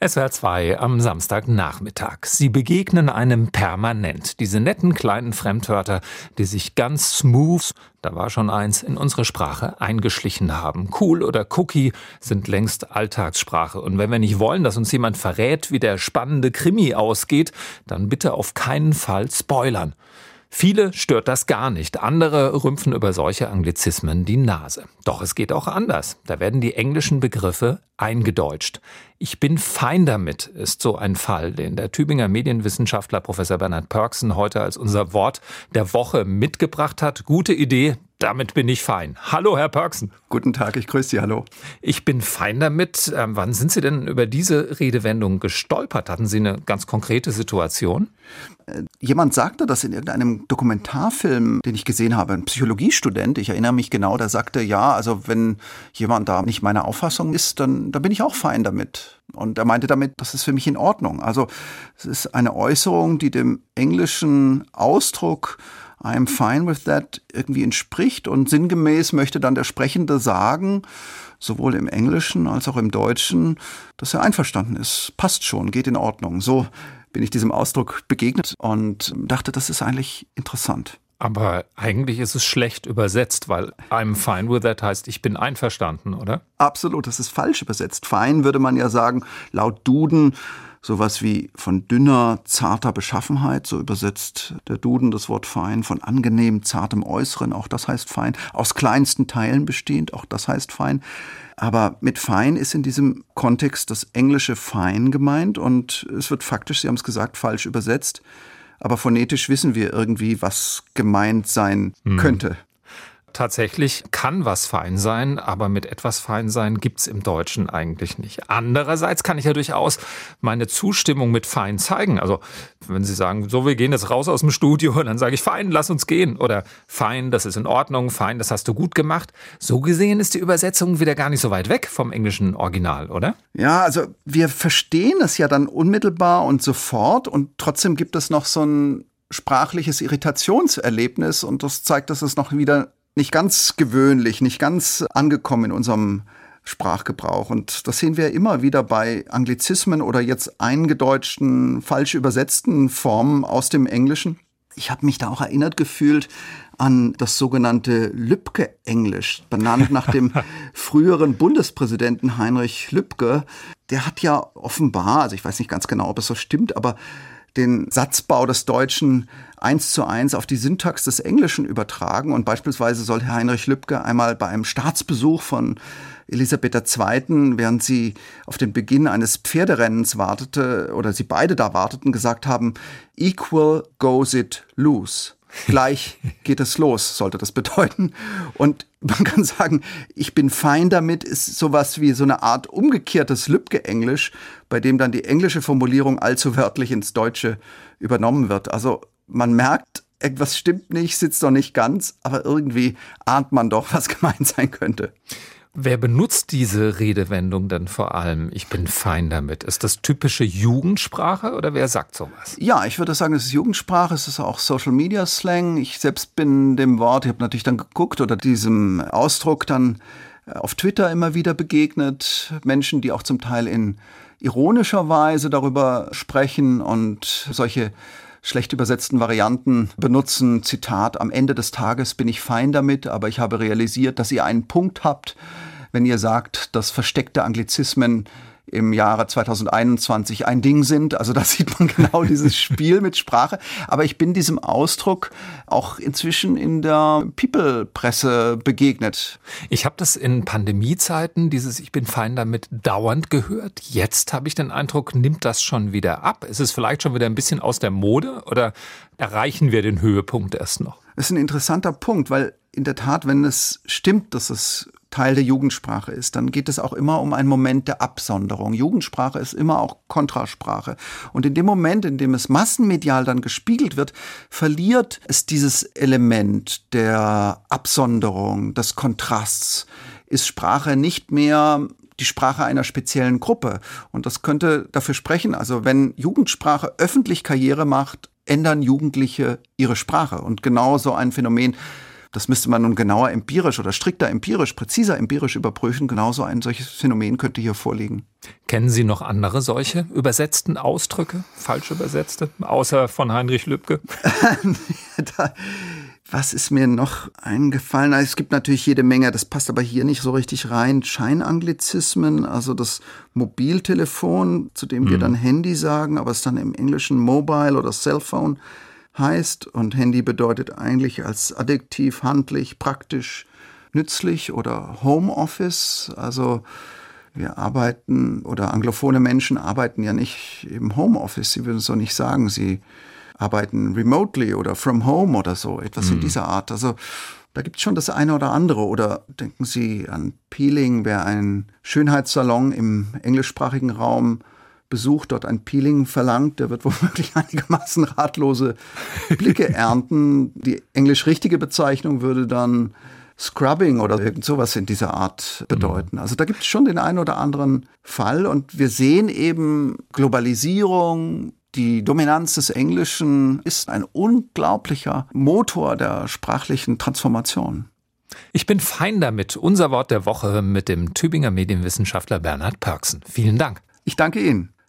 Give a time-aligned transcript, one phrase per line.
[0.00, 2.18] SWR 2 am Samstagnachmittag.
[2.24, 4.38] Sie begegnen einem permanent.
[4.38, 6.02] Diese netten kleinen Fremdwörter,
[6.38, 10.90] die sich ganz smooth, da war schon eins, in unsere Sprache eingeschlichen haben.
[11.00, 13.80] Cool oder Cookie sind längst Alltagssprache.
[13.80, 17.50] Und wenn wir nicht wollen, dass uns jemand verrät, wie der spannende Krimi ausgeht,
[17.88, 19.96] dann bitte auf keinen Fall spoilern.
[20.50, 22.00] Viele stört das gar nicht.
[22.00, 24.84] Andere rümpfen über solche Anglizismen die Nase.
[25.04, 26.20] Doch es geht auch anders.
[26.24, 28.80] Da werden die englischen Begriffe eingedeutscht.
[29.20, 34.36] Ich bin fein damit ist so ein Fall, den der Tübinger Medienwissenschaftler Professor Bernhard Pörksen
[34.36, 35.40] heute als unser Wort
[35.74, 37.24] der Woche mitgebracht hat.
[37.24, 39.16] Gute Idee, damit bin ich fein.
[39.20, 40.12] Hallo, Herr Pörksen.
[40.28, 41.44] Guten Tag, ich grüße Sie, hallo.
[41.80, 43.12] Ich bin fein damit.
[43.16, 46.10] Ähm, wann sind Sie denn über diese Redewendung gestolpert?
[46.10, 48.10] Hatten Sie eine ganz konkrete Situation?
[48.66, 53.72] Äh, jemand sagte das in irgendeinem Dokumentarfilm, den ich gesehen habe, ein Psychologiestudent, ich erinnere
[53.72, 55.56] mich genau, der sagte, ja, also wenn
[55.92, 59.07] jemand da nicht meiner Auffassung ist, dann da bin ich auch fein damit.
[59.32, 61.22] Und er meinte damit, das ist für mich in Ordnung.
[61.22, 61.48] Also
[61.96, 65.58] es ist eine Äußerung, die dem englischen Ausdruck
[66.02, 70.82] I'm fine with that irgendwie entspricht und sinngemäß möchte dann der Sprechende sagen,
[71.40, 73.58] sowohl im Englischen als auch im Deutschen,
[73.96, 75.12] dass er einverstanden ist.
[75.16, 76.40] Passt schon, geht in Ordnung.
[76.40, 76.66] So
[77.12, 81.00] bin ich diesem Ausdruck begegnet und dachte, das ist eigentlich interessant.
[81.20, 86.14] Aber eigentlich ist es schlecht übersetzt, weil I'm fine with that heißt, ich bin einverstanden,
[86.14, 86.42] oder?
[86.58, 88.06] Absolut, das ist falsch übersetzt.
[88.06, 90.34] Fein würde man ja sagen, laut Duden
[90.80, 96.62] sowas wie von dünner, zarter Beschaffenheit, so übersetzt der Duden das Wort fein, von angenehm,
[96.62, 101.02] zartem Äußeren, auch das heißt fein, aus kleinsten Teilen bestehend, auch das heißt fein.
[101.56, 106.82] Aber mit fein ist in diesem Kontext das englische fein gemeint und es wird faktisch,
[106.82, 108.22] Sie haben es gesagt, falsch übersetzt
[108.80, 112.18] aber phonetisch wissen wir irgendwie, was gemeint sein hm.
[112.18, 112.56] könnte.
[113.32, 118.50] Tatsächlich kann was fein sein, aber mit etwas fein sein gibt's im Deutschen eigentlich nicht.
[118.50, 119.98] Andererseits kann ich ja durchaus
[120.40, 122.18] meine Zustimmung mit fein zeigen.
[122.18, 122.40] Also
[122.86, 125.70] wenn Sie sagen, so, wir gehen jetzt raus aus dem Studio, dann sage ich fein,
[125.70, 126.36] lass uns gehen.
[126.36, 129.32] Oder fein, das ist in Ordnung, fein, das hast du gut gemacht.
[129.58, 133.34] So gesehen ist die Übersetzung wieder gar nicht so weit weg vom englischen Original, oder?
[133.54, 138.44] Ja, also wir verstehen es ja dann unmittelbar und sofort und trotzdem gibt es noch
[138.44, 144.58] so ein sprachliches Irritationserlebnis und das zeigt, dass es noch wieder nicht ganz gewöhnlich, nicht
[144.58, 146.22] ganz angekommen in unserem
[146.64, 147.50] Sprachgebrauch.
[147.50, 153.68] Und das sehen wir immer wieder bei Anglizismen oder jetzt eingedeutschten, falsch übersetzten Formen aus
[153.68, 154.38] dem Englischen.
[154.76, 156.28] Ich habe mich da auch erinnert gefühlt
[156.78, 160.32] an das sogenannte Lübcke-Englisch, benannt nach dem
[160.72, 163.44] früheren Bundespräsidenten Heinrich Lübcke.
[163.90, 166.94] Der hat ja offenbar, also ich weiß nicht ganz genau, ob es so stimmt, aber
[167.56, 172.32] den Satzbau des Deutschen eins zu eins auf die Syntax des Englischen übertragen.
[172.32, 175.80] Und beispielsweise soll Heinrich Lübcke einmal bei einem Staatsbesuch von
[176.28, 178.14] Elisabeth II., während sie
[178.46, 182.74] auf den Beginn eines Pferderennens wartete, oder sie beide da warteten, gesagt haben,
[183.16, 185.37] equal goes it loose.
[185.66, 188.12] Gleich geht es los, sollte das bedeuten.
[188.54, 189.82] Und man kann sagen,
[190.14, 194.32] ich bin fein damit, ist sowas wie so eine Art umgekehrtes Lübcke-Englisch,
[194.68, 197.58] bei dem dann die englische Formulierung allzu wörtlich ins Deutsche
[197.98, 198.72] übernommen wird.
[198.72, 203.92] Also man merkt, etwas stimmt nicht, sitzt doch nicht ganz, aber irgendwie ahnt man doch,
[203.92, 205.12] was gemeint sein könnte.
[205.80, 208.50] Wer benutzt diese Redewendung denn vor allem?
[208.52, 209.62] Ich bin fein damit.
[209.62, 212.56] Ist das typische Jugendsprache oder wer sagt sowas?
[212.58, 215.76] Ja, ich würde sagen, es ist Jugendsprache, es ist auch Social Media Slang.
[215.76, 220.00] Ich selbst bin dem Wort, ich habe natürlich dann geguckt oder diesem Ausdruck dann
[220.46, 222.52] äh, auf Twitter immer wieder begegnet.
[222.64, 223.98] Menschen, die auch zum Teil in
[224.40, 227.92] ironischer Weise darüber sprechen und solche
[228.42, 230.64] schlecht übersetzten Varianten benutzen.
[230.64, 234.44] Zitat, am Ende des Tages bin ich fein damit, aber ich habe realisiert, dass ihr
[234.44, 235.36] einen Punkt habt,
[235.92, 238.28] wenn ihr sagt, dass versteckte Anglizismen
[238.70, 241.18] im Jahre 2021 ein Ding sind.
[241.18, 243.58] Also da sieht man genau dieses Spiel mit Sprache.
[243.86, 245.30] Aber ich bin diesem Ausdruck
[245.66, 249.38] auch inzwischen in der People-Presse begegnet.
[249.68, 253.80] Ich habe das in Pandemiezeiten, dieses Ich bin fein damit, dauernd gehört.
[253.80, 256.44] Jetzt habe ich den Eindruck, nimmt das schon wieder ab?
[256.44, 258.72] Ist es vielleicht schon wieder ein bisschen aus der Mode oder
[259.16, 260.98] erreichen wir den Höhepunkt erst noch?
[261.18, 265.34] Das ist ein interessanter Punkt, weil in der Tat, wenn es stimmt, dass es Teil
[265.34, 268.72] der Jugendsprache ist, dann geht es auch immer um einen Moment der Absonderung.
[268.72, 270.96] Jugendsprache ist immer auch Kontrasprache.
[271.32, 274.12] Und in dem Moment, in dem es massenmedial dann gespiegelt wird,
[274.48, 279.88] verliert es dieses Element der Absonderung, des Kontrasts,
[280.28, 281.88] ist Sprache nicht mehr
[282.20, 283.80] die Sprache einer speziellen Gruppe.
[284.12, 290.40] Und das könnte dafür sprechen, also wenn Jugendsprache öffentlich Karriere macht, ändern Jugendliche ihre Sprache.
[290.40, 291.76] Und genau so ein Phänomen
[292.30, 296.08] Das müsste man nun genauer empirisch oder strikter empirisch, präziser empirisch überprüfen.
[296.08, 298.26] Genauso ein solches Phänomen könnte hier vorliegen.
[298.66, 304.00] Kennen Sie noch andere solche übersetzten Ausdrücke, falsch übersetzte, außer von Heinrich Lübke?
[305.36, 305.54] da,
[306.30, 308.12] was ist mir noch eingefallen?
[308.12, 311.02] Es gibt natürlich jede Menge, das passt aber hier nicht so richtig rein.
[311.02, 313.00] Scheinanglizismen, also das
[313.32, 315.10] Mobiltelefon, zu dem mhm.
[315.10, 318.58] wir dann Handy sagen, aber es dann im Englischen Mobile oder Cellphone
[319.16, 319.68] heißt.
[319.68, 323.46] Und Handy bedeutet eigentlich als Adjektiv handlich, praktisch,
[323.94, 326.12] nützlich oder Homeoffice.
[326.14, 326.62] Also
[327.32, 331.52] wir arbeiten oder anglophone Menschen arbeiten ja nicht im Homeoffice.
[331.52, 332.50] Sie würden es so nicht sagen.
[332.50, 332.80] Sie
[333.38, 336.14] arbeiten remotely oder from home oder so, etwas mhm.
[336.14, 336.70] in dieser Art.
[336.70, 336.96] Also
[337.54, 338.86] da gibt es schon das eine oder andere.
[338.86, 344.40] Oder denken Sie an Peeling, wer einen Schönheitssalon im englischsprachigen Raum
[344.90, 348.74] besucht, dort ein Peeling verlangt, der wird womöglich einigermaßen ratlose
[349.36, 350.52] Blicke ernten.
[350.54, 352.94] Die englisch richtige Bezeichnung würde dann
[353.38, 356.16] Scrubbing oder irgend sowas in dieser Art bedeuten.
[356.16, 356.22] Mhm.
[356.22, 361.52] Also da gibt es schon den einen oder anderen Fall und wir sehen eben Globalisierung,
[361.78, 367.88] die Dominanz des Englischen ist ein unglaublicher Motor der sprachlichen Transformation.
[368.52, 369.56] Ich bin fein damit.
[369.56, 373.20] Unser Wort der Woche mit dem Tübinger Medienwissenschaftler Bernhard Pörksen.
[373.24, 373.80] Vielen Dank.
[374.04, 374.70] Ich danke Ihnen.